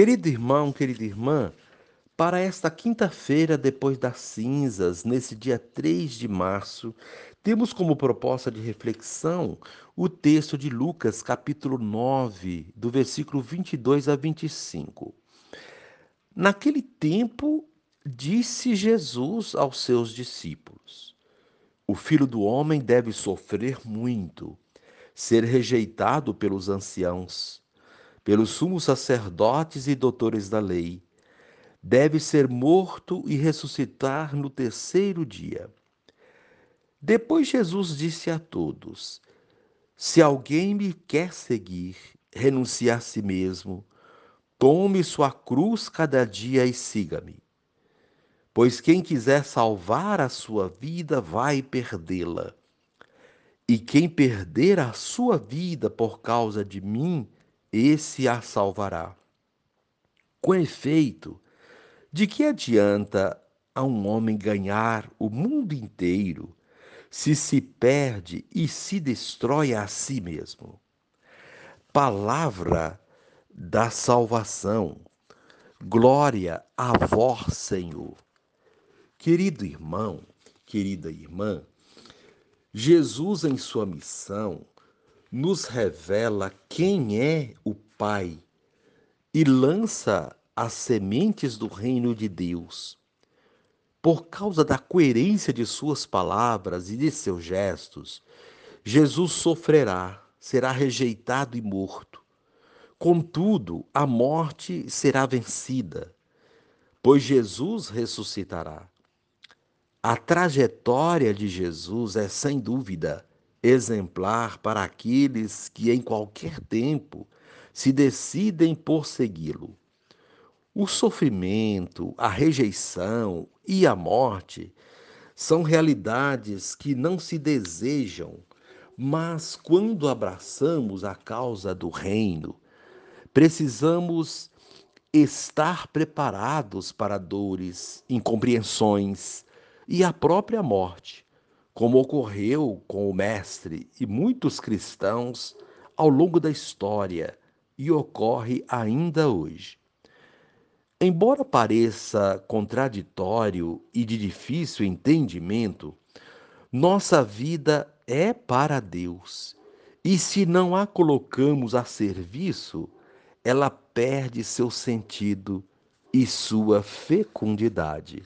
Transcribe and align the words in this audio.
Querido 0.00 0.28
irmão, 0.28 0.72
querida 0.72 1.04
irmã, 1.04 1.52
para 2.16 2.40
esta 2.40 2.70
quinta-feira, 2.70 3.58
depois 3.58 3.98
das 3.98 4.18
cinzas, 4.18 5.04
nesse 5.04 5.34
dia 5.34 5.58
3 5.58 6.12
de 6.12 6.26
março, 6.26 6.94
temos 7.42 7.74
como 7.74 7.94
proposta 7.94 8.50
de 8.50 8.62
reflexão 8.62 9.58
o 9.94 10.08
texto 10.08 10.56
de 10.56 10.70
Lucas, 10.70 11.22
capítulo 11.22 11.76
9, 11.76 12.72
do 12.74 12.88
versículo 12.88 13.42
22 13.42 14.08
a 14.08 14.16
25. 14.16 15.14
Naquele 16.34 16.80
tempo, 16.80 17.68
disse 18.02 18.74
Jesus 18.74 19.54
aos 19.54 19.80
seus 19.82 20.14
discípulos: 20.14 21.14
O 21.86 21.94
filho 21.94 22.26
do 22.26 22.40
homem 22.40 22.80
deve 22.80 23.12
sofrer 23.12 23.78
muito, 23.84 24.56
ser 25.14 25.44
rejeitado 25.44 26.34
pelos 26.34 26.70
anciãos 26.70 27.59
pelos 28.24 28.50
sumos 28.50 28.84
sacerdotes 28.84 29.86
e 29.86 29.94
doutores 29.94 30.48
da 30.48 30.60
lei, 30.60 31.02
deve 31.82 32.20
ser 32.20 32.48
morto 32.48 33.22
e 33.26 33.36
ressuscitar 33.36 34.36
no 34.36 34.50
terceiro 34.50 35.24
dia. 35.24 35.70
Depois 37.00 37.48
Jesus 37.48 37.96
disse 37.96 38.30
a 38.30 38.38
todos: 38.38 39.20
Se 39.96 40.20
alguém 40.20 40.74
me 40.74 40.92
quer 40.92 41.32
seguir, 41.32 41.96
renuncie 42.32 42.90
a 42.90 43.00
si 43.00 43.22
mesmo, 43.22 43.84
tome 44.58 45.02
sua 45.02 45.32
cruz 45.32 45.88
cada 45.88 46.26
dia 46.26 46.66
e 46.66 46.74
siga-me. 46.74 47.42
Pois 48.52 48.80
quem 48.80 49.00
quiser 49.00 49.44
salvar 49.44 50.20
a 50.20 50.28
sua 50.28 50.68
vida 50.68 51.20
vai 51.20 51.62
perdê-la. 51.62 52.54
E 53.66 53.78
quem 53.78 54.08
perder 54.08 54.80
a 54.80 54.92
sua 54.92 55.38
vida 55.38 55.88
por 55.88 56.20
causa 56.20 56.64
de 56.64 56.80
mim, 56.80 57.28
esse 57.72 58.28
a 58.28 58.40
salvará. 58.40 59.14
Com 60.40 60.54
efeito, 60.54 61.40
de 62.12 62.26
que 62.26 62.44
adianta 62.44 63.40
a 63.74 63.82
um 63.82 64.06
homem 64.06 64.36
ganhar 64.36 65.10
o 65.18 65.30
mundo 65.30 65.72
inteiro 65.72 66.56
se 67.10 67.34
se 67.34 67.60
perde 67.60 68.44
e 68.54 68.66
se 68.66 68.98
destrói 68.98 69.74
a 69.74 69.86
si 69.86 70.20
mesmo? 70.20 70.80
Palavra 71.92 73.00
da 73.50 73.90
salvação. 73.90 75.00
Glória 75.82 76.64
a 76.76 77.06
vós, 77.06 77.56
Senhor. 77.56 78.16
Querido 79.18 79.64
irmão, 79.64 80.22
querida 80.64 81.10
irmã, 81.10 81.62
Jesus, 82.72 83.44
em 83.44 83.56
sua 83.56 83.84
missão, 83.84 84.64
nos 85.30 85.66
revela 85.66 86.52
quem 86.68 87.20
é 87.20 87.54
o 87.64 87.74
Pai 87.74 88.42
e 89.32 89.44
lança 89.44 90.34
as 90.56 90.72
sementes 90.72 91.56
do 91.56 91.68
reino 91.68 92.14
de 92.14 92.28
Deus. 92.28 92.98
Por 94.02 94.26
causa 94.26 94.64
da 94.64 94.78
coerência 94.78 95.52
de 95.52 95.64
suas 95.66 96.06
palavras 96.06 96.90
e 96.90 96.96
de 96.96 97.10
seus 97.10 97.44
gestos, 97.44 98.22
Jesus 98.82 99.32
sofrerá, 99.32 100.24
será 100.38 100.72
rejeitado 100.72 101.56
e 101.56 101.60
morto. 101.60 102.20
Contudo, 102.98 103.86
a 103.94 104.06
morte 104.06 104.90
será 104.90 105.26
vencida, 105.26 106.14
pois 107.02 107.22
Jesus 107.22 107.88
ressuscitará. 107.88 108.88
A 110.02 110.16
trajetória 110.16 111.32
de 111.32 111.46
Jesus 111.46 112.16
é, 112.16 112.26
sem 112.26 112.58
dúvida, 112.58 113.26
exemplar 113.62 114.58
para 114.58 114.82
aqueles 114.82 115.68
que 115.68 115.90
em 115.90 116.00
qualquer 116.00 116.60
tempo 116.60 117.26
se 117.72 117.92
decidem 117.92 118.74
por 118.74 119.06
segui-lo. 119.06 119.76
O 120.74 120.86
sofrimento, 120.86 122.14
a 122.16 122.28
rejeição 122.28 123.48
e 123.66 123.86
a 123.86 123.94
morte 123.94 124.72
são 125.34 125.62
realidades 125.62 126.74
que 126.74 126.94
não 126.94 127.18
se 127.18 127.38
desejam, 127.38 128.38
mas 128.96 129.56
quando 129.56 130.08
abraçamos 130.08 131.04
a 131.04 131.14
causa 131.14 131.74
do 131.74 131.88
reino, 131.88 132.54
precisamos 133.32 134.50
estar 135.12 135.88
preparados 135.88 136.92
para 136.92 137.18
dores, 137.18 138.04
incompreensões 138.08 139.44
e 139.88 140.04
a 140.04 140.12
própria 140.12 140.62
morte 140.62 141.26
como 141.80 141.98
ocorreu 141.98 142.84
com 142.86 143.08
o 143.08 143.14
Mestre 143.14 143.88
e 143.98 144.04
muitos 144.04 144.60
cristãos 144.60 145.56
ao 145.96 146.10
longo 146.10 146.38
da 146.38 146.50
história 146.50 147.38
e 147.78 147.90
ocorre 147.90 148.62
ainda 148.68 149.30
hoje. 149.30 149.78
Embora 151.00 151.42
pareça 151.42 152.44
contraditório 152.46 153.82
e 153.94 154.04
de 154.04 154.18
difícil 154.18 154.84
entendimento, 154.84 155.96
nossa 156.70 157.24
vida 157.24 157.90
é 158.06 158.34
para 158.34 158.78
Deus. 158.78 159.56
E 160.04 160.18
se 160.18 160.44
não 160.44 160.76
a 160.76 160.86
colocamos 160.86 161.74
a 161.74 161.82
serviço, 161.82 162.90
ela 163.42 163.70
perde 163.70 164.44
seu 164.44 164.70
sentido 164.70 165.64
e 166.12 166.26
sua 166.26 166.82
fecundidade. 166.82 168.22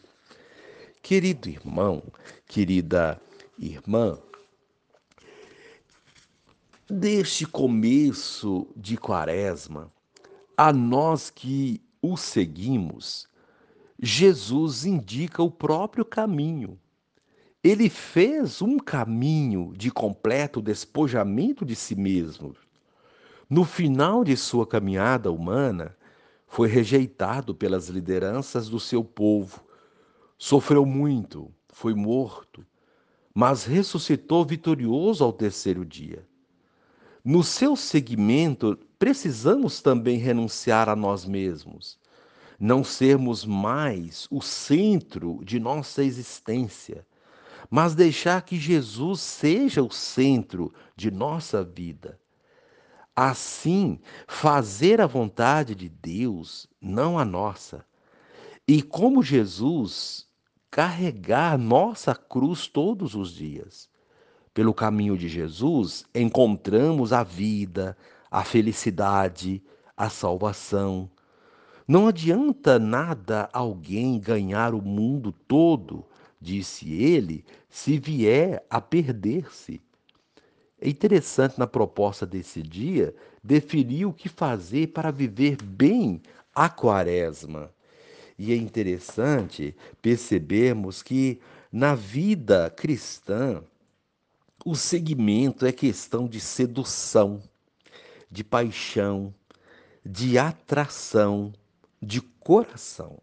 Querido 1.00 1.48
irmão, 1.48 2.02
querida 2.48 3.20
irmã, 3.58 4.18
deste 6.88 7.46
começo 7.46 8.66
de 8.76 8.96
Quaresma, 8.96 9.90
a 10.56 10.72
nós 10.72 11.30
que 11.30 11.80
o 12.02 12.16
seguimos, 12.16 13.28
Jesus 14.00 14.84
indica 14.84 15.42
o 15.42 15.50
próprio 15.50 16.04
caminho. 16.04 16.78
Ele 17.62 17.88
fez 17.88 18.60
um 18.60 18.78
caminho 18.78 19.72
de 19.74 19.90
completo 19.90 20.60
despojamento 20.60 21.64
de 21.64 21.74
si 21.74 21.94
mesmo. 21.94 22.54
No 23.48 23.64
final 23.64 24.22
de 24.22 24.36
sua 24.36 24.66
caminhada 24.66 25.32
humana, 25.32 25.96
foi 26.46 26.68
rejeitado 26.68 27.54
pelas 27.54 27.88
lideranças 27.88 28.68
do 28.68 28.78
seu 28.78 29.02
povo, 29.02 29.64
sofreu 30.36 30.84
muito, 30.84 31.50
foi 31.68 31.94
morto, 31.94 32.64
mas 33.34 33.64
ressuscitou 33.64 34.44
vitorioso 34.44 35.24
ao 35.24 35.32
terceiro 35.32 35.84
dia. 35.84 36.24
No 37.24 37.42
seu 37.42 37.74
seguimento, 37.74 38.78
precisamos 38.98 39.82
também 39.82 40.18
renunciar 40.18 40.88
a 40.88 40.94
nós 40.94 41.24
mesmos, 41.24 41.98
não 42.60 42.84
sermos 42.84 43.44
mais 43.44 44.28
o 44.30 44.40
centro 44.40 45.40
de 45.42 45.58
nossa 45.58 46.04
existência, 46.04 47.04
mas 47.70 47.94
deixar 47.94 48.42
que 48.42 48.56
Jesus 48.56 49.20
seja 49.20 49.82
o 49.82 49.90
centro 49.90 50.72
de 50.94 51.10
nossa 51.10 51.64
vida. 51.64 52.20
Assim, 53.16 53.98
fazer 54.28 55.00
a 55.00 55.06
vontade 55.06 55.74
de 55.74 55.88
Deus, 55.88 56.68
não 56.80 57.18
a 57.18 57.24
nossa. 57.24 57.84
E 58.66 58.82
como 58.82 59.22
Jesus, 59.22 60.28
carregar 60.74 61.56
nossa 61.56 62.16
cruz 62.16 62.66
todos 62.66 63.14
os 63.14 63.32
dias. 63.32 63.88
Pelo 64.52 64.74
caminho 64.74 65.16
de 65.16 65.28
Jesus, 65.28 66.04
encontramos 66.12 67.12
a 67.12 67.22
vida, 67.22 67.96
a 68.28 68.42
felicidade, 68.42 69.62
a 69.96 70.10
salvação. 70.10 71.08
Não 71.86 72.08
adianta 72.08 72.76
nada 72.76 73.48
alguém 73.52 74.18
ganhar 74.18 74.74
o 74.74 74.82
mundo 74.82 75.30
todo, 75.30 76.04
disse 76.40 76.92
ele, 76.92 77.44
se 77.70 77.96
vier 77.96 78.66
a 78.68 78.80
perder-se. 78.80 79.80
É 80.80 80.88
interessante 80.88 81.56
na 81.56 81.68
proposta 81.68 82.26
desse 82.26 82.60
dia 82.60 83.14
definir 83.44 84.06
o 84.06 84.12
que 84.12 84.28
fazer 84.28 84.88
para 84.88 85.12
viver 85.12 85.56
bem 85.62 86.20
a 86.52 86.68
quaresma. 86.68 87.70
E 88.38 88.52
é 88.52 88.56
interessante 88.56 89.76
percebermos 90.02 91.02
que 91.02 91.40
na 91.72 91.94
vida 91.94 92.70
cristã, 92.70 93.62
o 94.64 94.74
segmento 94.74 95.66
é 95.66 95.72
questão 95.72 96.26
de 96.26 96.40
sedução, 96.40 97.42
de 98.30 98.42
paixão, 98.42 99.34
de 100.04 100.38
atração, 100.38 101.52
de 102.00 102.20
coração. 102.20 103.18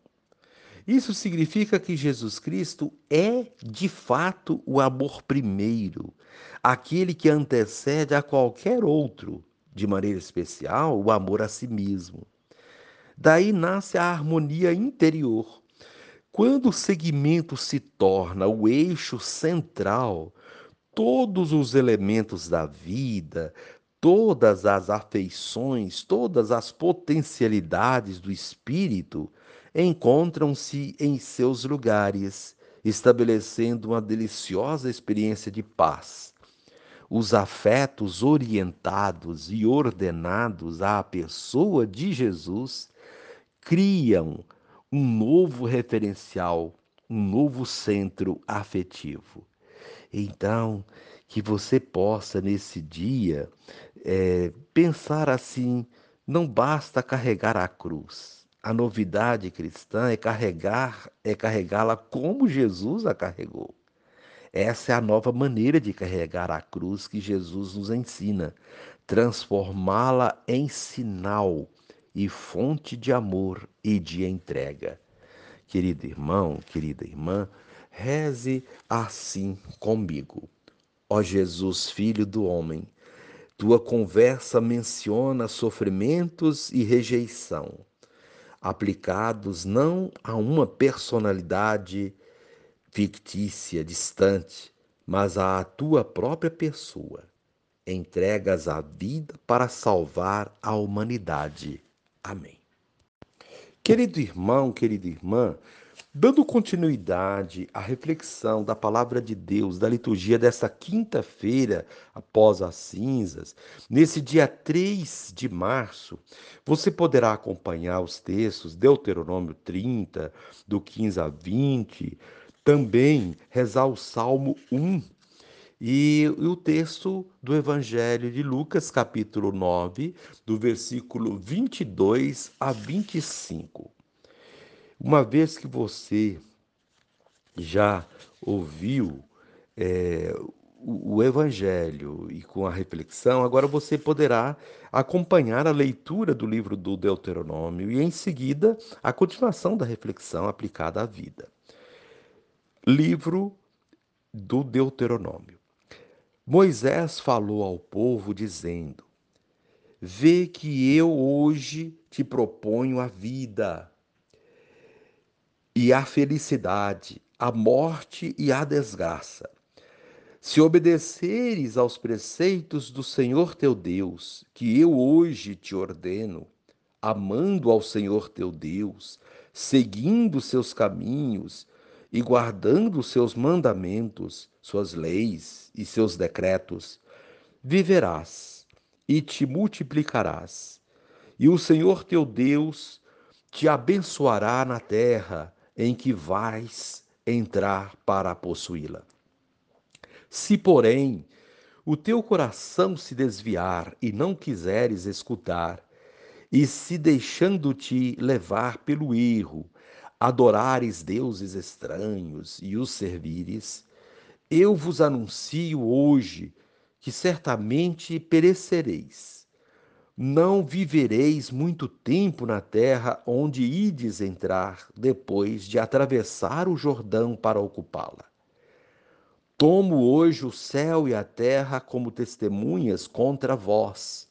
Isso 0.88 1.14
significa 1.14 1.80
que 1.80 1.96
Jesus 1.96 2.40
Cristo 2.40 2.92
é, 3.10 3.46
de 3.64 3.88
fato, 3.88 4.62
o 4.66 4.82
amor 4.82 5.22
primeiro, 5.24 6.14
aquele 6.62 7.14
que 7.14 7.30
antecede 7.30 8.14
a 8.14 8.22
qualquer 8.22 8.84
outro, 8.84 9.44
de 9.74 9.88
maneira 9.88 10.18
especial, 10.18 11.02
o 11.02 11.12
amor 11.12 11.42
a 11.42 11.48
si 11.48 11.68
mesmo. 11.68 12.28
Daí 13.24 13.54
nasce 13.54 14.00
a 14.00 14.06
harmonia 14.06 14.74
interior. 14.74 15.62
Quando 16.32 16.70
o 16.70 16.74
segmento 16.74 17.56
se 17.56 17.80
torna 17.80 18.48
o 18.48 18.68
eixo 18.68 19.20
central, 19.20 20.34
todos 20.96 21.54
os 21.54 21.76
elementos 21.76 22.50
da 22.50 22.66
vida, 22.66 23.54
todas 24.00 24.66
as 24.66 24.90
afeições, 24.90 26.04
todas 26.04 26.50
as 26.50 26.72
potencialidades 26.72 28.20
do 28.20 28.32
espírito 28.32 29.32
encontram-se 29.76 30.96
em 31.00 31.20
seus 31.20 31.64
lugares, 31.64 32.56
estabelecendo 32.84 33.90
uma 33.90 34.02
deliciosa 34.02 34.90
experiência 34.90 35.52
de 35.52 35.62
paz. 35.62 36.34
Os 37.08 37.36
afetos 37.36 38.24
orientados 38.24 39.52
e 39.52 39.64
ordenados 39.64 40.82
à 40.82 41.04
pessoa 41.04 41.86
de 41.86 42.14
Jesus 42.14 42.90
criam 43.62 44.44
um 44.92 45.06
novo 45.06 45.66
referencial, 45.66 46.74
um 47.10 47.24
novo 47.24 47.66
centro 47.66 48.42
afetivo. 48.48 49.48
Então, 50.12 50.84
que 51.28 51.42
você 51.42 51.80
possa 51.80 52.42
nesse 52.42 52.82
dia 52.82 53.50
é, 54.04 54.52
pensar 54.74 55.30
assim: 55.30 55.86
não 56.28 56.46
basta 56.46 57.02
carregar 57.02 57.56
a 57.56 57.68
cruz. 57.68 58.46
A 58.62 58.74
novidade 58.74 59.50
cristã 59.50 60.12
é 60.12 60.18
carregar, 60.18 61.10
é 61.24 61.34
carregá-la 61.34 61.96
como 61.96 62.48
Jesus 62.48 63.06
a 63.06 63.16
carregou. 63.16 63.74
Essa 64.54 64.92
é 64.92 64.96
a 64.96 65.02
nova 65.02 65.32
maneira 65.32 65.80
de 65.80 65.94
carregar 65.94 66.52
a 66.52 66.62
cruz 66.62 67.08
que 67.08 67.22
Jesus 67.22 67.76
nos 67.76 67.90
ensina, 67.90 68.54
transformá-la 69.08 70.38
em 70.48 70.68
sinal 70.68 71.68
e 72.14 72.28
fonte 72.28 72.98
de 72.98 73.12
amor 73.12 73.68
e 73.84 74.00
de 74.00 74.26
entrega. 74.26 75.00
Querido 75.68 76.06
irmão, 76.06 76.60
querida 76.66 77.06
irmã, 77.06 77.48
reze 77.90 78.64
assim 78.90 79.58
comigo. 79.80 80.50
Ó 81.10 81.22
Jesus, 81.22 81.90
filho 81.90 82.26
do 82.26 82.46
homem, 82.46 82.88
tua 83.58 83.80
conversa 83.80 84.60
menciona 84.60 85.48
sofrimentos 85.48 86.72
e 86.72 86.84
rejeição, 86.84 87.86
aplicados 88.60 89.66
não 89.66 90.12
a 90.24 90.36
uma 90.36 90.66
personalidade 90.66 92.14
fictícia, 92.92 93.84
distante, 93.84 94.74
mas 95.06 95.38
à 95.38 95.64
tua 95.64 96.04
própria 96.04 96.52
pessoa. 96.52 97.24
Entregas 97.86 98.68
a 98.68 98.82
vida 98.82 99.36
para 99.46 99.68
salvar 99.68 100.58
a 100.62 100.76
humanidade. 100.76 101.84
Amém. 102.24 102.60
Querido 103.84 104.20
irmão, 104.20 104.72
querida 104.72 105.08
irmã, 105.08 105.58
dando 106.14 106.46
continuidade 106.46 107.68
à 107.74 107.80
reflexão 107.80 108.64
da 108.64 108.76
palavra 108.76 109.22
de 109.22 109.34
Deus, 109.34 109.80
da 109.80 109.90
liturgia 109.90 110.38
desta 110.38 110.70
quinta-feira 110.70 111.86
após 112.14 112.62
as 112.62 112.76
cinzas, 112.76 113.56
nesse 113.90 114.22
dia 114.22 114.48
3 114.48 115.34
de 115.36 115.50
março, 115.50 116.20
você 116.64 116.92
poderá 116.92 117.34
acompanhar 117.34 118.02
os 118.02 118.20
textos 118.20 118.76
Deuteronômio 118.76 119.56
30, 119.56 120.32
do 120.68 120.80
15 120.80 121.20
a 121.20 121.28
20, 121.28 122.20
também 122.64 123.36
rezar 123.50 123.88
o 123.88 123.96
Salmo 123.96 124.56
1 124.72 125.02
e, 125.84 126.26
e, 126.26 126.46
o 126.46 126.56
texto 126.56 127.26
do 127.42 127.56
Evangelho 127.56 128.32
de 128.32 128.44
Lucas, 128.44 128.92
capítulo 128.92 129.52
9, 129.52 130.14
do 130.46 130.56
versículo 130.56 131.36
22 131.36 132.52
a 132.60 132.72
25. 132.72 133.92
Uma 135.00 135.24
vez 135.24 135.58
que 135.58 135.66
você 135.66 136.40
já 137.58 138.06
ouviu 138.40 139.24
é, 139.76 140.32
o, 140.78 141.16
o 141.16 141.24
Evangelho 141.24 142.28
e 142.30 142.44
com 142.44 142.68
a 142.68 142.72
reflexão, 142.72 143.44
agora 143.44 143.66
você 143.66 143.98
poderá 143.98 144.56
acompanhar 144.92 145.66
a 145.66 145.72
leitura 145.72 146.36
do 146.36 146.46
livro 146.46 146.78
do 146.78 146.96
Deuteronômio 146.96 147.92
e, 147.92 148.00
em 148.00 148.12
seguida, 148.12 148.78
a 149.02 149.12
continuação 149.12 149.76
da 149.76 149.86
reflexão 149.86 150.48
aplicada 150.48 151.02
à 151.02 151.08
vida. 151.08 151.48
Livro 152.86 153.58
do 154.32 154.64
Deuteronômio. 154.64 155.61
Moisés 156.54 157.18
falou 157.18 157.64
ao 157.64 157.80
povo, 157.80 158.34
dizendo: 158.34 159.06
Vê 160.02 160.46
que 160.46 160.94
eu 160.94 161.10
hoje 161.10 161.98
te 162.10 162.26
proponho 162.26 163.00
a 163.00 163.08
vida 163.08 163.90
e 165.74 165.94
a 165.94 166.04
felicidade, 166.04 167.22
a 167.40 167.54
morte 167.54 168.36
e 168.38 168.52
a 168.52 168.66
desgraça. 168.66 169.50
Se 170.42 170.60
obedeceres 170.60 171.78
aos 171.78 171.98
preceitos 171.98 172.92
do 172.92 173.02
Senhor 173.02 173.56
teu 173.56 173.74
Deus, 173.74 174.44
que 174.54 174.78
eu 174.78 175.00
hoje 175.00 175.56
te 175.56 175.74
ordeno, 175.74 176.46
amando 177.02 177.72
ao 177.72 177.82
Senhor 177.82 178.28
teu 178.28 178.52
Deus, 178.52 179.22
seguindo 179.54 180.42
seus 180.42 180.74
caminhos 180.74 181.66
e 182.12 182.22
guardando 182.22 183.02
seus 183.02 183.34
mandamentos, 183.34 184.50
suas 184.62 184.94
leis 184.94 185.72
e 185.76 185.86
seus 185.86 186.18
decretos, 186.18 187.00
viverás 187.64 188.68
e 189.08 189.22
te 189.22 189.46
multiplicarás. 189.46 190.82
E 191.40 191.48
o 191.48 191.58
Senhor 191.58 192.04
teu 192.04 192.26
Deus 192.26 193.02
te 193.50 193.68
abençoará 193.68 194.66
na 194.66 194.80
terra 194.80 195.54
em 195.76 195.96
que 195.96 196.14
vais 196.14 197.04
entrar 197.26 197.96
para 198.06 198.36
possuí-la. 198.36 199.04
Se, 200.30 200.58
porém, 200.58 201.26
o 201.86 201.98
teu 201.98 202.22
coração 202.22 202.96
se 202.96 203.16
desviar 203.16 203.96
e 204.02 204.12
não 204.12 204.36
quiseres 204.36 205.06
escutar, 205.06 205.84
e 206.52 206.68
se 206.68 206.98
deixando-te 206.98 208.18
levar 208.20 208.80
pelo 208.80 209.16
erro, 209.16 209.70
adorares 210.22 211.02
deuses 211.02 211.56
estranhos 211.56 212.60
e 212.62 212.78
os 212.78 212.92
servires, 212.92 213.84
eu 214.52 214.76
vos 214.76 215.02
anuncio 215.02 215.82
hoje 215.82 216.54
que 217.00 217.12
certamente 217.12 218.20
perecereis. 218.20 219.48
Não 220.16 220.64
vivereis 220.64 221.50
muito 221.50 221.88
tempo 221.88 222.46
na 222.46 222.62
terra 222.62 223.20
onde 223.26 223.64
ides 223.64 224.22
entrar 224.22 224.88
depois 224.96 225.64
de 225.64 225.80
atravessar 225.80 226.68
o 226.68 226.78
Jordão 226.78 227.36
para 227.36 227.60
ocupá-la. 227.60 228.26
Tomo 229.58 230.04
hoje 230.04 230.46
o 230.46 230.52
céu 230.52 231.08
e 231.08 231.16
a 231.16 231.24
terra 231.24 231.80
como 231.80 232.12
testemunhas 232.12 233.08
contra 233.08 233.56
vós, 233.56 234.30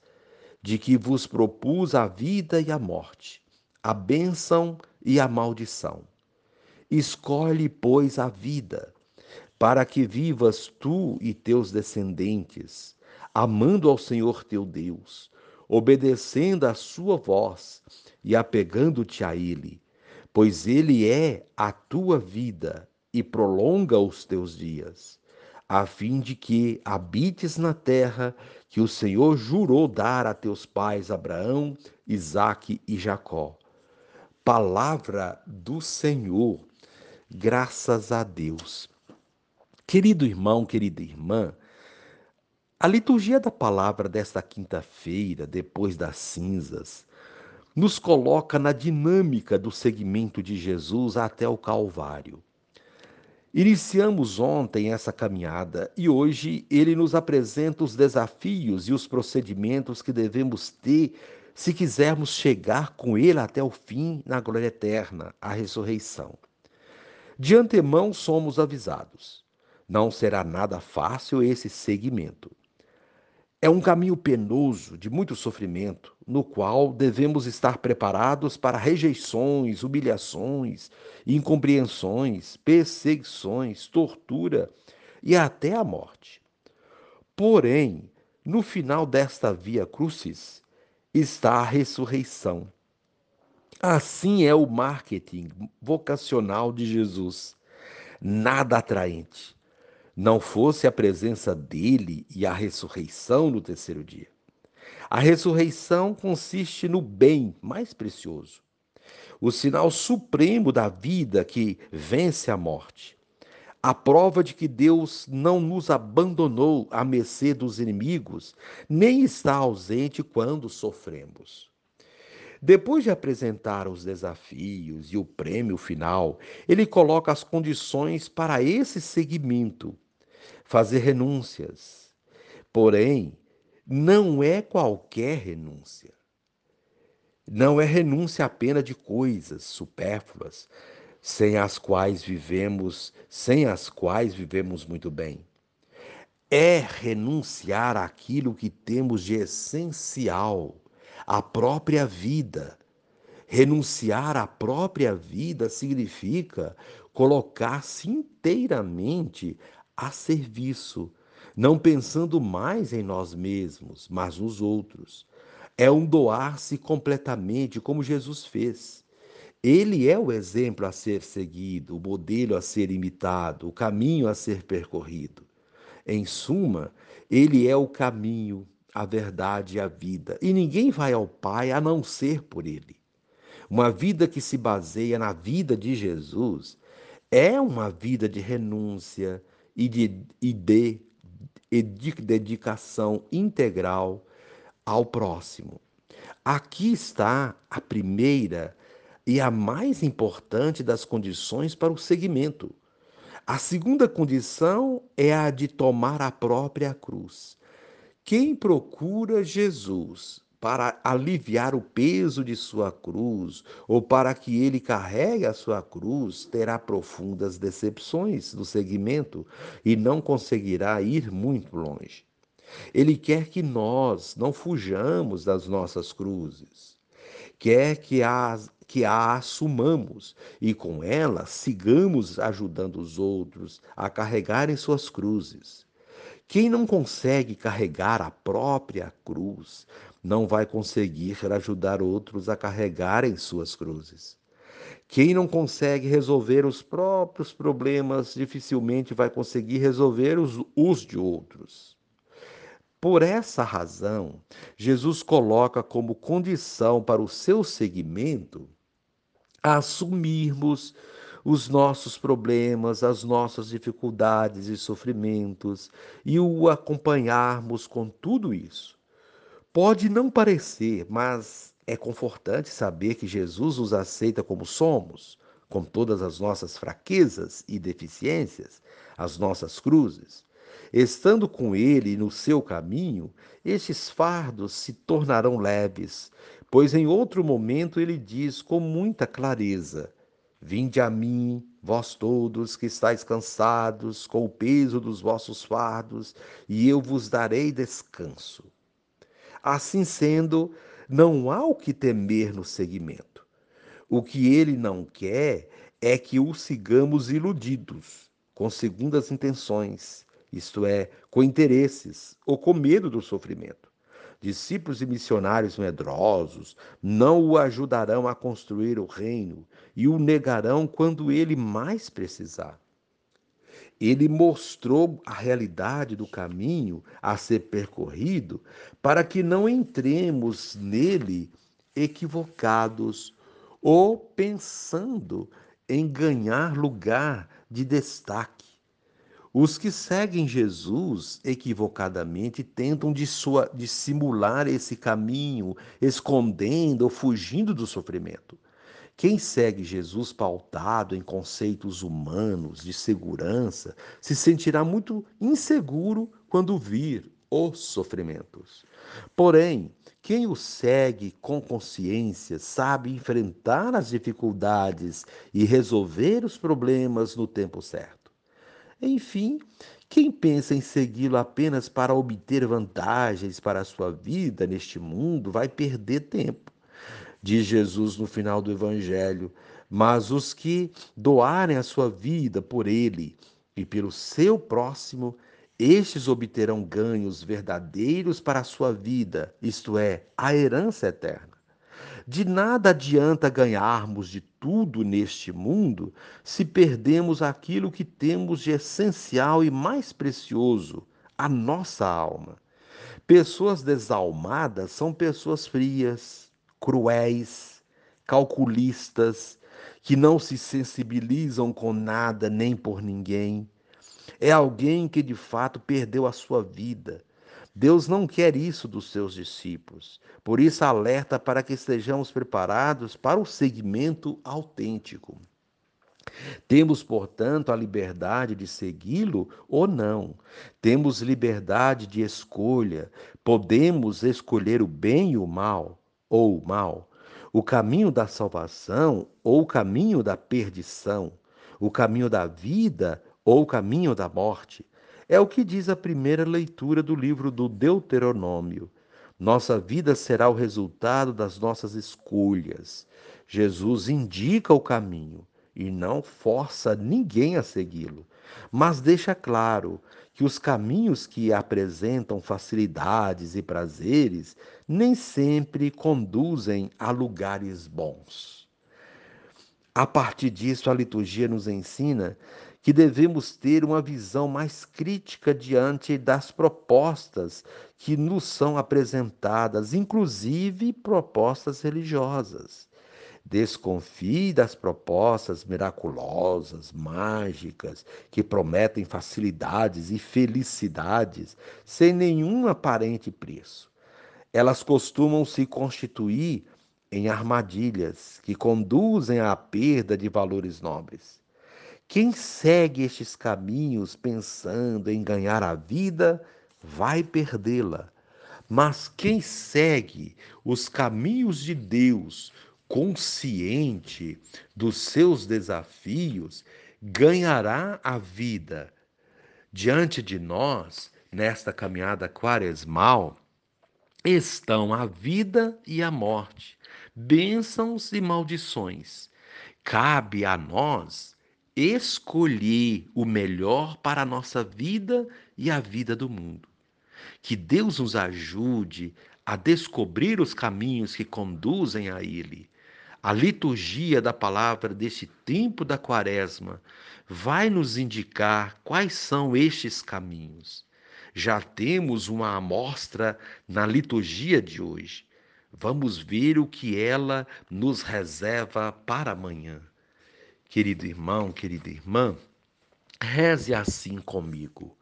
de 0.62 0.78
que 0.78 0.96
vos 0.96 1.26
propus 1.26 1.96
a 1.96 2.06
vida 2.06 2.60
e 2.60 2.70
a 2.70 2.78
morte, 2.78 3.43
a 3.82 3.94
bênção 3.94 4.77
e 5.03 5.19
a 5.19 5.27
maldição. 5.27 6.03
Escolhe, 6.91 7.67
pois, 7.67 8.19
a 8.19 8.29
vida, 8.29 8.93
para 9.58 9.87
que 9.87 10.06
vivas 10.06 10.67
tu 10.67 11.17
e 11.19 11.32
teus 11.32 11.72
descendentes, 11.72 12.94
amando 13.32 13.89
ao 13.89 13.96
Senhor 13.96 14.44
teu 14.44 14.67
Deus, 14.67 15.31
obedecendo 15.67 16.65
à 16.65 16.75
sua 16.75 17.17
voz 17.17 17.82
e 18.22 18.37
apegando-te 18.37 19.25
a 19.25 19.34
Ele, 19.34 19.81
pois 20.31 20.67
Ele 20.67 21.08
é 21.08 21.46
a 21.56 21.72
tua 21.72 22.19
vida 22.19 22.87
e 23.15 23.22
prolonga 23.22 23.99
os 23.99 24.27
teus 24.27 24.58
dias, 24.58 25.19
a 25.67 25.87
fim 25.87 26.20
de 26.20 26.34
que 26.34 26.82
habites 26.84 27.56
na 27.56 27.72
terra 27.72 28.37
que 28.69 28.81
o 28.81 28.89
Senhor 28.89 29.39
jurou 29.39 29.89
dar 29.89 30.27
a 30.27 30.34
teus 30.34 30.67
pais 30.67 31.10
Abraão, 31.10 31.79
Isaque 32.06 32.79
e 32.87 32.99
Jacó 32.99 33.59
palavra 34.44 35.41
do 35.47 35.81
Senhor. 35.81 36.61
Graças 37.31 38.11
a 38.11 38.23
Deus. 38.25 38.89
Querido 39.87 40.25
irmão, 40.25 40.65
querida 40.65 41.03
irmã, 41.03 41.53
a 42.79 42.87
liturgia 42.87 43.39
da 43.39 43.51
palavra 43.51 44.09
desta 44.09 44.41
quinta-feira, 44.41 45.47
depois 45.47 45.97
das 45.97 46.17
cinzas, 46.17 47.05
nos 47.77 47.99
coloca 47.99 48.59
na 48.59 48.73
dinâmica 48.73 49.59
do 49.59 49.70
seguimento 49.70 50.43
de 50.43 50.56
Jesus 50.56 51.17
até 51.17 51.49
o 51.49 51.59
Calvário. 51.59 52.43
Iniciamos 53.53 54.39
ontem 54.39 54.93
essa 54.93 55.13
caminhada 55.13 55.91
e 55.97 56.09
hoje 56.09 56.65
ele 56.70 56.94
nos 56.94 57.15
apresenta 57.15 57.82
os 57.82 57.97
desafios 57.97 58.89
e 58.89 58.93
os 58.93 59.06
procedimentos 59.06 60.01
que 60.01 60.13
devemos 60.13 60.70
ter 60.70 61.15
se 61.60 61.74
quisermos 61.74 62.31
chegar 62.31 62.96
com 62.96 63.19
Ele 63.19 63.38
até 63.38 63.62
o 63.62 63.69
fim 63.69 64.22
na 64.24 64.40
glória 64.40 64.69
eterna, 64.69 65.34
a 65.38 65.52
ressurreição. 65.52 66.38
De 67.38 67.55
antemão 67.55 68.14
somos 68.14 68.58
avisados. 68.58 69.44
Não 69.86 70.10
será 70.10 70.43
nada 70.43 70.81
fácil 70.81 71.43
esse 71.43 71.69
seguimento. 71.69 72.50
É 73.60 73.69
um 73.69 73.79
caminho 73.79 74.17
penoso, 74.17 74.96
de 74.96 75.10
muito 75.10 75.36
sofrimento, 75.36 76.17
no 76.26 76.43
qual 76.43 76.94
devemos 76.94 77.44
estar 77.44 77.76
preparados 77.76 78.56
para 78.56 78.79
rejeições, 78.79 79.82
humilhações, 79.82 80.90
incompreensões, 81.26 82.56
perseguições, 82.56 83.86
tortura 83.86 84.70
e 85.22 85.36
até 85.36 85.74
a 85.74 85.84
morte. 85.84 86.40
Porém, 87.36 88.10
no 88.43 88.62
final 88.62 89.05
desta 89.05 89.52
via 89.52 89.84
crucis 89.84 90.62
está 91.12 91.55
a 91.55 91.64
ressurreição. 91.64 92.72
Assim 93.82 94.44
é 94.44 94.55
o 94.55 94.67
marketing 94.67 95.48
vocacional 95.81 96.72
de 96.72 96.86
Jesus. 96.86 97.56
Nada 98.20 98.79
atraente. 98.79 99.56
Não 100.14 100.38
fosse 100.38 100.86
a 100.86 100.93
presença 100.93 101.55
dele 101.55 102.26
e 102.34 102.44
a 102.44 102.52
ressurreição 102.52 103.50
no 103.50 103.60
terceiro 103.60 104.05
dia. 104.05 104.29
A 105.08 105.19
ressurreição 105.19 106.14
consiste 106.14 106.88
no 106.88 107.00
bem 107.00 107.56
mais 107.60 107.93
precioso, 107.93 108.62
o 109.40 109.50
sinal 109.50 109.90
supremo 109.90 110.70
da 110.70 110.88
vida 110.88 111.44
que 111.44 111.79
vence 111.90 112.50
a 112.50 112.56
morte. 112.56 113.19
A 113.82 113.94
prova 113.94 114.44
de 114.44 114.53
que 114.53 114.69
Deus 114.69 115.27
não 115.27 115.58
nos 115.58 115.89
abandonou 115.89 116.87
à 116.91 117.03
mercê 117.03 117.55
dos 117.55 117.81
inimigos, 117.81 118.55
nem 118.89 119.22
está 119.22 119.55
ausente 119.55 120.22
quando 120.22 120.69
sofremos. 120.69 121.70
Depois 122.60 123.05
de 123.05 123.10
apresentar 123.10 123.89
os 123.89 124.05
desafios 124.05 125.10
e 125.10 125.17
o 125.17 125.25
prêmio 125.25 125.79
final, 125.79 126.39
ele 126.69 126.84
coloca 126.84 127.32
as 127.32 127.43
condições 127.43 128.29
para 128.29 128.63
esse 128.63 129.01
seguimento, 129.01 129.96
fazer 130.63 130.99
renúncias. 130.99 132.10
Porém, 132.70 133.32
não 133.87 134.43
é 134.43 134.60
qualquer 134.60 135.39
renúncia. 135.39 136.13
Não 137.49 137.81
é 137.81 137.84
renúncia 137.87 138.44
apenas 138.44 138.84
de 138.84 138.94
coisas 138.94 139.65
supérfluas, 139.65 140.69
sem 141.20 141.56
as 141.56 141.79
quais 141.79 142.22
vivemos, 142.22 143.12
sem 143.29 143.67
as 143.67 143.91
quais 143.91 144.34
vivemos 144.34 144.86
muito 144.86 145.10
bem. 145.10 145.44
É 146.50 146.79
renunciar 146.79 147.96
àquilo 147.96 148.55
que 148.55 148.70
temos 148.70 149.22
de 149.22 149.34
essencial, 149.34 150.74
a 151.27 151.41
própria 151.43 152.06
vida. 152.06 152.79
Renunciar 153.46 154.36
à 154.36 154.46
própria 154.46 155.15
vida 155.15 155.69
significa 155.69 156.77
colocar-se 157.12 158.08
inteiramente 158.08 159.58
a 159.96 160.10
serviço, 160.10 161.12
não 161.55 161.79
pensando 161.79 162.41
mais 162.41 162.93
em 162.93 163.03
nós 163.03 163.34
mesmos, 163.34 164.08
mas 164.08 164.39
nos 164.39 164.60
outros. 164.60 165.27
É 165.77 165.91
um 165.91 166.06
doar-se 166.06 166.79
completamente, 166.79 167.81
como 167.81 168.03
Jesus 168.03 168.44
fez. 168.44 169.05
Ele 169.62 170.08
é 170.08 170.19
o 170.19 170.32
exemplo 170.32 170.86
a 170.86 170.93
ser 170.93 171.22
seguido, 171.22 171.96
o 171.96 172.00
modelo 172.00 172.56
a 172.56 172.62
ser 172.62 172.90
imitado, 172.90 173.69
o 173.69 173.72
caminho 173.72 174.26
a 174.26 174.34
ser 174.34 174.62
percorrido. 174.62 175.43
Em 176.06 176.24
suma, 176.24 176.93
ele 177.31 177.69
é 177.69 177.76
o 177.76 177.86
caminho, 177.86 178.67
a 178.94 179.05
verdade 179.05 179.76
e 179.76 179.81
a 179.81 179.86
vida, 179.86 180.38
e 180.40 180.52
ninguém 180.52 180.90
vai 180.90 181.12
ao 181.12 181.29
Pai 181.29 181.70
a 181.72 181.81
não 181.81 182.02
ser 182.02 182.43
por 182.43 182.67
ele. 182.67 182.96
Uma 183.69 183.90
vida 183.93 184.26
que 184.26 184.40
se 184.40 184.56
baseia 184.56 185.19
na 185.19 185.32
vida 185.32 185.76
de 185.76 185.94
Jesus 185.94 186.76
é 187.31 187.60
uma 187.60 187.90
vida 187.90 188.29
de 188.29 188.40
renúncia 188.40 189.43
e 189.76 189.88
de, 189.88 190.22
e 190.43 190.52
de, 190.52 191.00
e 191.70 191.82
de 191.82 192.12
dedicação 192.12 193.22
integral 193.31 194.26
ao 194.84 195.05
próximo. 195.05 195.81
Aqui 196.44 196.93
está 196.93 197.55
a 197.69 197.81
primeira 197.81 198.76
e 199.27 199.41
a 199.41 199.50
mais 199.50 200.03
importante 200.03 200.82
das 200.82 201.05
condições 201.05 201.74
para 201.74 201.93
o 201.93 201.98
seguimento. 201.98 202.74
A 203.46 203.58
segunda 203.58 204.08
condição 204.08 205.03
é 205.17 205.34
a 205.34 205.50
de 205.50 205.67
tomar 205.67 206.22
a 206.22 206.31
própria 206.31 206.94
cruz. 206.94 207.56
Quem 208.24 208.55
procura 208.55 209.43
Jesus 209.43 210.41
para 210.60 211.00
aliviar 211.03 211.74
o 211.74 211.81
peso 211.81 212.44
de 212.44 212.55
sua 212.55 212.93
cruz 212.93 213.65
ou 213.89 214.03
para 214.03 214.34
que 214.34 214.62
ele 214.62 214.79
carregue 214.79 215.46
a 215.46 215.55
sua 215.55 215.82
cruz, 215.82 216.44
terá 216.44 216.79
profundas 216.79 217.56
decepções 217.56 218.53
no 218.53 218.65
seguimento 218.65 219.46
e 219.82 219.96
não 219.96 220.20
conseguirá 220.20 221.00
ir 221.00 221.31
muito 221.31 221.74
longe. 221.74 222.24
Ele 222.93 223.17
quer 223.17 223.48
que 223.48 223.62
nós 223.62 224.36
não 224.36 224.53
fujamos 224.53 225.44
das 225.44 225.67
nossas 225.67 226.12
cruzes. 226.12 226.98
Quer 227.58 227.96
que 227.96 228.22
as 228.22 228.70
que 228.91 229.05
a 229.05 229.35
assumamos 229.37 230.35
e 230.61 230.75
com 230.75 231.05
ela 231.05 231.47
sigamos 231.47 232.41
ajudando 232.41 232.97
os 232.97 233.20
outros 233.20 233.81
a 233.97 234.11
carregarem 234.11 234.75
suas 234.75 235.09
cruzes. 235.09 235.87
Quem 236.49 236.69
não 236.69 236.85
consegue 236.85 237.55
carregar 237.55 238.20
a 238.20 238.32
própria 238.32 239.15
cruz 239.25 239.87
não 240.20 240.44
vai 240.44 240.67
conseguir 240.67 241.39
ajudar 241.53 242.03
outros 242.03 242.49
a 242.49 242.56
carregarem 242.56 243.37
suas 243.37 243.77
cruzes. 243.77 244.37
Quem 245.06 245.35
não 245.35 245.47
consegue 245.47 246.09
resolver 246.09 246.67
os 246.67 246.82
próprios 246.82 247.53
problemas 247.53 248.35
dificilmente 248.35 249.15
vai 249.15 249.31
conseguir 249.31 249.79
resolver 249.79 250.37
os, 250.37 250.61
os 250.75 251.06
de 251.06 251.17
outros. 251.17 251.97
Por 253.01 253.23
essa 253.23 253.63
razão, 253.63 254.43
Jesus 254.77 255.23
coloca 255.23 255.81
como 255.81 256.13
condição 256.13 257.01
para 257.01 257.23
o 257.23 257.29
seu 257.29 257.63
seguimento 257.63 258.69
assumirmos 259.62 260.94
os 261.44 261.69
nossos 261.69 262.19
problemas, 262.19 263.02
as 263.02 263.24
nossas 263.24 263.69
dificuldades 263.69 264.67
e 264.67 264.76
sofrimentos 264.76 265.90
e 266.24 266.38
o 266.38 266.69
acompanharmos 266.69 267.86
com 267.86 268.08
tudo 268.08 268.52
isso. 268.52 268.98
Pode 269.72 270.08
não 270.08 270.31
parecer, 270.31 271.06
mas 271.08 271.72
é 271.86 271.96
confortante 271.96 272.69
saber 272.69 273.14
que 273.14 273.26
Jesus 273.26 273.79
nos 273.79 273.93
aceita 273.93 274.43
como 274.43 274.67
somos, 274.67 275.38
com 275.69 275.84
todas 275.84 276.20
as 276.20 276.40
nossas 276.40 276.76
fraquezas 276.76 277.64
e 277.69 277.79
deficiências, 277.79 278.82
as 279.17 279.38
nossas 279.38 279.79
cruzes. 279.79 280.44
Estando 280.93 281.48
com 281.48 281.74
Ele 281.74 282.17
no 282.17 282.31
seu 282.31 282.60
caminho, 282.60 283.32
estes 283.64 284.10
fardos 284.10 284.72
se 284.72 284.93
tornarão 284.93 285.56
leves, 285.56 286.32
pois 286.70 286.94
em 286.94 287.06
outro 287.06 287.43
momento 287.43 287.98
ele 288.00 288.17
diz 288.17 288.62
com 288.62 288.79
muita 288.79 289.27
clareza: 289.27 290.12
Vinde 290.60 291.00
a 291.00 291.10
mim, 291.10 291.67
vós 291.82 292.15
todos 292.15 292.77
que 292.77 292.86
estáis 292.86 293.24
cansados 293.24 294.27
com 294.27 294.44
o 294.44 294.48
peso 294.48 295.00
dos 295.00 295.20
vossos 295.20 295.65
fardos, 295.65 296.34
e 296.69 296.89
eu 296.89 297.00
vos 297.00 297.29
darei 297.29 297.72
descanso. 297.72 298.65
Assim 299.62 300.05
sendo, 300.05 300.72
não 301.08 301.50
há 301.50 301.65
o 301.65 301.74
que 301.74 301.93
temer 301.93 302.55
no 302.55 302.65
seguimento. 302.65 303.46
O 304.08 304.22
que 304.22 304.55
ele 304.55 304.77
não 304.77 305.05
quer 305.05 305.69
é 306.00 306.17
que 306.17 306.39
o 306.39 306.55
sigamos 306.55 307.31
iludidos, 307.31 308.31
com 308.55 308.70
segundas 308.70 309.31
intenções, 309.31 310.27
isto 310.53 310.84
é, 310.84 311.10
com 311.31 311.43
interesses 311.43 312.36
ou 312.46 312.58
com 312.58 312.74
medo 312.74 313.08
do 313.08 313.20
sofrimento. 313.20 313.90
Discípulos 314.41 315.03
e 315.03 315.06
missionários 315.06 315.77
medrosos 315.77 316.75
não 317.03 317.43
o 317.47 317.59
ajudarão 317.59 318.27
a 318.27 318.35
construir 318.35 318.99
o 318.99 319.05
reino 319.05 319.67
e 319.94 320.09
o 320.09 320.19
negarão 320.19 320.87
quando 320.87 321.31
ele 321.31 321.55
mais 321.55 322.09
precisar. 322.09 322.81
Ele 324.01 324.31
mostrou 324.31 325.20
a 325.27 325.35
realidade 325.35 326.17
do 326.17 326.27
caminho 326.27 327.05
a 327.20 327.37
ser 327.37 327.61
percorrido 327.69 328.63
para 329.03 329.23
que 329.23 329.43
não 329.43 329.69
entremos 329.69 330.75
nele 330.75 331.51
equivocados 331.94 333.37
ou 333.82 334.17
pensando 334.17 335.51
em 335.87 336.09
ganhar 336.09 336.79
lugar 336.79 337.47
de 337.70 337.85
destaque 337.85 338.59
os 339.52 339.76
que 339.76 339.90
seguem 339.90 340.46
Jesus 340.46 341.40
equivocadamente 341.44 342.62
tentam 342.62 343.12
dissimular 343.74 344.69
esse 344.69 344.94
caminho, 344.94 345.76
escondendo 346.00 347.02
ou 347.02 347.10
fugindo 347.10 347.74
do 347.74 347.86
sofrimento. 347.86 348.56
Quem 349.16 349.38
segue 349.38 349.82
Jesus 349.82 350.32
pautado 350.32 351.16
em 351.16 351.20
conceitos 351.20 352.02
humanos 352.02 352.82
de 352.82 352.92
segurança 352.92 353.94
se 354.20 354.36
sentirá 354.36 354.84
muito 354.84 355.24
inseguro 355.40 356.30
quando 356.48 356.78
vir 356.78 357.30
os 357.50 357.80
sofrimentos. 357.80 358.84
Porém, 359.34 359.92
quem 360.22 360.46
o 360.46 360.54
segue 360.54 361.34
com 361.40 361.60
consciência 361.60 362.58
sabe 362.58 363.10
enfrentar 363.10 363.96
as 363.96 364.08
dificuldades 364.08 365.24
e 365.52 365.64
resolver 365.64 366.44
os 366.44 366.56
problemas 366.56 367.34
no 367.34 367.48
tempo 367.48 367.82
certo. 367.82 368.19
Enfim, 369.02 369.58
quem 370.08 370.30
pensa 370.30 370.74
em 370.74 370.80
segui-lo 370.80 371.36
apenas 371.36 371.88
para 371.88 372.14
obter 372.14 372.66
vantagens 372.66 373.58
para 373.58 373.80
a 373.80 373.84
sua 373.84 374.12
vida 374.12 374.66
neste 374.66 374.98
mundo 374.98 375.50
vai 375.50 375.69
perder 375.69 376.20
tempo. 376.20 376.70
Diz 377.42 377.64
Jesus 377.64 378.19
no 378.19 378.26
final 378.26 378.60
do 378.60 378.70
Evangelho: 378.70 379.50
Mas 379.88 380.30
os 380.30 380.52
que 380.52 380.92
doarem 381.16 381.76
a 381.76 381.82
sua 381.82 382.10
vida 382.10 382.60
por 382.60 382.86
ele 382.86 383.36
e 383.74 383.86
pelo 383.86 384.12
seu 384.12 384.58
próximo, 384.58 385.36
estes 385.78 386.28
obterão 386.28 386.84
ganhos 386.84 387.42
verdadeiros 387.42 388.38
para 388.38 388.60
a 388.60 388.64
sua 388.64 388.92
vida, 388.92 389.54
isto 389.62 389.96
é, 389.96 390.26
a 390.36 390.54
herança 390.54 391.08
eterna. 391.08 391.49
De 392.32 392.44
nada 392.44 392.91
adianta 392.91 393.51
ganharmos 393.51 394.29
de 394.29 394.41
tudo 394.41 395.03
neste 395.03 395.51
mundo 395.51 396.15
se 396.44 396.65
perdemos 396.65 397.43
aquilo 397.43 397.91
que 397.91 398.05
temos 398.05 398.60
de 398.60 398.70
essencial 398.70 399.65
e 399.65 399.69
mais 399.69 400.13
precioso, 400.13 401.05
a 401.37 401.49
nossa 401.49 402.06
alma. 402.06 402.56
Pessoas 403.27 403.82
desalmadas 403.82 404.93
são 404.93 405.13
pessoas 405.13 405.67
frias, 405.67 406.53
cruéis, 406.79 407.82
calculistas, 408.25 409.58
que 410.01 410.15
não 410.15 410.39
se 410.39 410.56
sensibilizam 410.56 411.72
com 411.72 411.93
nada 411.93 412.49
nem 412.49 412.77
por 412.77 413.03
ninguém. 413.03 413.69
É 414.39 414.53
alguém 414.53 415.08
que 415.08 415.20
de 415.20 415.34
fato 415.34 415.81
perdeu 415.81 416.29
a 416.29 416.32
sua 416.32 416.63
vida 416.63 417.25
Deus 417.74 418.08
não 418.08 418.27
quer 418.27 418.56
isso 418.56 418.89
dos 418.89 419.10
seus 419.10 419.34
discípulos. 419.34 420.20
Por 420.43 420.60
isso, 420.60 420.84
alerta 420.84 421.39
para 421.39 421.62
que 421.62 421.72
estejamos 421.72 422.31
preparados 422.31 423.17
para 423.17 423.39
o 423.39 423.46
segmento 423.46 424.41
autêntico. 424.43 425.41
Temos, 426.67 427.03
portanto, 427.03 427.72
a 427.72 427.77
liberdade 427.77 428.55
de 428.55 428.67
segui-lo 428.67 429.48
ou 429.69 429.86
não. 429.86 430.34
Temos 430.81 431.20
liberdade 431.20 432.06
de 432.06 432.22
escolha. 432.22 433.10
Podemos 433.43 434.22
escolher 434.22 434.82
o 434.82 434.86
bem 434.86 435.32
e 435.32 435.36
o 435.36 435.46
mal, 435.46 436.00
ou 436.29 436.58
o 436.58 436.67
mal, 436.67 437.10
o 437.53 437.62
caminho 437.62 438.10
da 438.10 438.27
salvação 438.27 439.27
ou 439.43 439.62
o 439.62 439.67
caminho 439.67 440.22
da 440.22 440.36
perdição, 440.36 441.32
o 441.79 441.91
caminho 441.91 442.31
da 442.31 442.46
vida 442.46 443.22
ou 443.44 443.62
o 443.62 443.67
caminho 443.67 444.15
da 444.15 444.29
morte. 444.29 444.84
É 445.31 445.39
o 445.39 445.46
que 445.46 445.63
diz 445.63 445.89
a 445.89 445.94
primeira 445.94 446.44
leitura 446.44 447.05
do 447.05 447.15
livro 447.15 447.53
do 447.53 447.69
Deuteronômio. 447.69 448.91
Nossa 449.39 449.79
vida 449.79 450.17
será 450.17 450.49
o 450.49 450.53
resultado 450.53 451.32
das 451.32 451.56
nossas 451.56 451.94
escolhas. 451.94 453.06
Jesus 453.46 454.08
indica 454.08 454.75
o 454.75 454.81
caminho 454.81 455.46
e 455.72 455.89
não 455.89 456.20
força 456.20 456.96
ninguém 456.96 457.56
a 457.56 457.63
segui-lo, 457.63 458.27
mas 458.72 459.01
deixa 459.01 459.32
claro 459.32 460.01
que 460.34 460.43
os 460.43 460.58
caminhos 460.58 461.29
que 461.29 461.53
apresentam 461.53 462.41
facilidades 462.41 463.55
e 463.55 463.63
prazeres 463.63 464.56
nem 464.89 465.15
sempre 465.15 465.93
conduzem 465.93 466.91
a 466.99 467.13
lugares 467.13 467.87
bons. 467.87 468.69
A 469.94 470.06
partir 470.06 470.51
disso, 470.51 470.91
a 470.91 470.94
liturgia 470.94 471.46
nos 471.46 471.69
ensina 471.69 472.37
que 472.82 472.93
devemos 472.93 473.55
ter 473.55 473.84
uma 473.84 474.01
visão 474.01 474.49
mais 474.49 474.84
crítica 474.84 475.55
diante 475.55 476.17
das 476.17 476.51
propostas 476.51 477.63
que 477.99 478.17
nos 478.17 478.44
são 478.44 478.79
apresentadas, 478.79 479.93
inclusive 479.93 480.93
propostas 480.93 481.82
religiosas. 481.82 482.89
Desconfie 483.44 484.53
das 484.53 484.75
propostas 484.75 485.65
miraculosas, 485.65 486.93
mágicas, 486.93 488.06
que 488.31 488.43
prometem 488.43 489.05
facilidades 489.05 490.10
e 490.10 490.19
felicidades 490.19 491.56
sem 491.84 492.13
nenhum 492.13 492.67
aparente 492.67 493.31
preço. 493.31 493.91
Elas 494.53 494.82
costumam 494.82 495.44
se 495.44 495.67
constituir 495.67 496.65
em 497.13 497.29
armadilhas 497.29 498.41
que 498.43 498.55
conduzem 498.55 499.41
à 499.41 499.55
perda 499.56 500.17
de 500.17 500.29
valores 500.29 500.81
nobres. 500.81 501.41
Quem 502.10 502.32
segue 502.32 503.05
estes 503.05 503.36
caminhos 503.36 504.17
pensando 504.17 505.08
em 505.12 505.22
ganhar 505.22 505.62
a 505.62 505.76
vida, 505.76 506.44
vai 506.82 507.22
perdê-la. 507.22 508.12
Mas 508.69 509.06
quem 509.06 509.40
segue 509.40 510.36
os 510.64 510.88
caminhos 510.88 511.62
de 511.62 511.72
Deus, 511.72 512.52
consciente 512.88 514.37
dos 514.74 514.96
seus 514.96 515.46
desafios, 515.46 516.64
ganhará 517.00 518.00
a 518.02 518.18
vida. 518.18 518.92
Diante 519.72 520.20
de 520.20 520.37
nós, 520.37 521.12
nesta 521.30 521.72
caminhada 521.72 522.28
quaresmal, 522.28 523.38
estão 524.24 524.92
a 524.92 525.06
vida 525.06 525.78
e 525.87 526.02
a 526.02 526.11
morte, 526.11 526.76
bênçãos 527.14 528.11
e 528.11 528.20
maldições. 528.20 529.30
Cabe 529.85 530.44
a 530.44 530.58
nós 530.58 531.38
escolher 531.80 533.06
o 533.14 533.24
melhor 533.24 533.96
para 533.96 534.22
a 534.22 534.26
nossa 534.26 534.62
vida 534.62 535.26
e 535.56 535.70
a 535.70 535.80
vida 535.80 536.14
do 536.14 536.28
mundo. 536.28 536.68
Que 537.40 537.56
Deus 537.56 537.98
nos 537.98 538.14
ajude 538.14 539.14
a 539.46 539.56
descobrir 539.56 540.40
os 540.40 540.52
caminhos 540.52 541.16
que 541.16 541.24
conduzem 541.24 542.10
a 542.10 542.22
Ele. 542.22 542.68
A 543.22 543.32
liturgia 543.32 544.20
da 544.20 544.32
palavra 544.32 544.94
deste 544.94 545.26
tempo 545.26 545.84
da 545.84 545.98
Quaresma 545.98 546.80
vai 547.28 547.68
nos 547.68 547.96
indicar 547.96 548.80
quais 548.82 549.14
são 549.14 549.56
estes 549.56 550.02
caminhos. 550.02 550.84
Já 551.34 551.60
temos 551.60 552.28
uma 552.28 552.56
amostra 552.56 553.38
na 553.68 553.86
liturgia 553.86 554.60
de 554.60 554.82
hoje. 554.82 555.24
Vamos 555.72 556.18
ver 556.18 556.58
o 556.58 556.66
que 556.66 556.98
ela 556.98 557.46
nos 557.70 558.02
reserva 558.02 558.92
para 558.92 559.32
amanhã. 559.32 559.89
Querido 560.70 561.04
irmão, 561.04 561.50
querida 561.50 561.90
irmã, 561.90 562.37
reze 563.20 563.74
assim 563.74 564.18
comigo. 564.18 564.96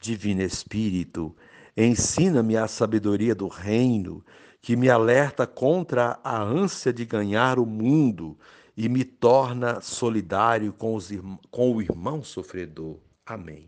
Divino 0.00 0.42
Espírito, 0.42 1.32
ensina-me 1.76 2.56
a 2.56 2.66
sabedoria 2.66 3.32
do 3.32 3.46
reino, 3.46 4.24
que 4.60 4.74
me 4.74 4.90
alerta 4.90 5.46
contra 5.46 6.18
a 6.24 6.42
ânsia 6.42 6.92
de 6.92 7.04
ganhar 7.04 7.60
o 7.60 7.64
mundo 7.64 8.36
e 8.76 8.88
me 8.88 9.04
torna 9.04 9.80
solidário 9.80 10.72
com, 10.72 10.96
os, 10.96 11.08
com 11.52 11.76
o 11.76 11.80
irmão 11.80 12.24
sofredor. 12.24 12.98
Amém. 13.24 13.58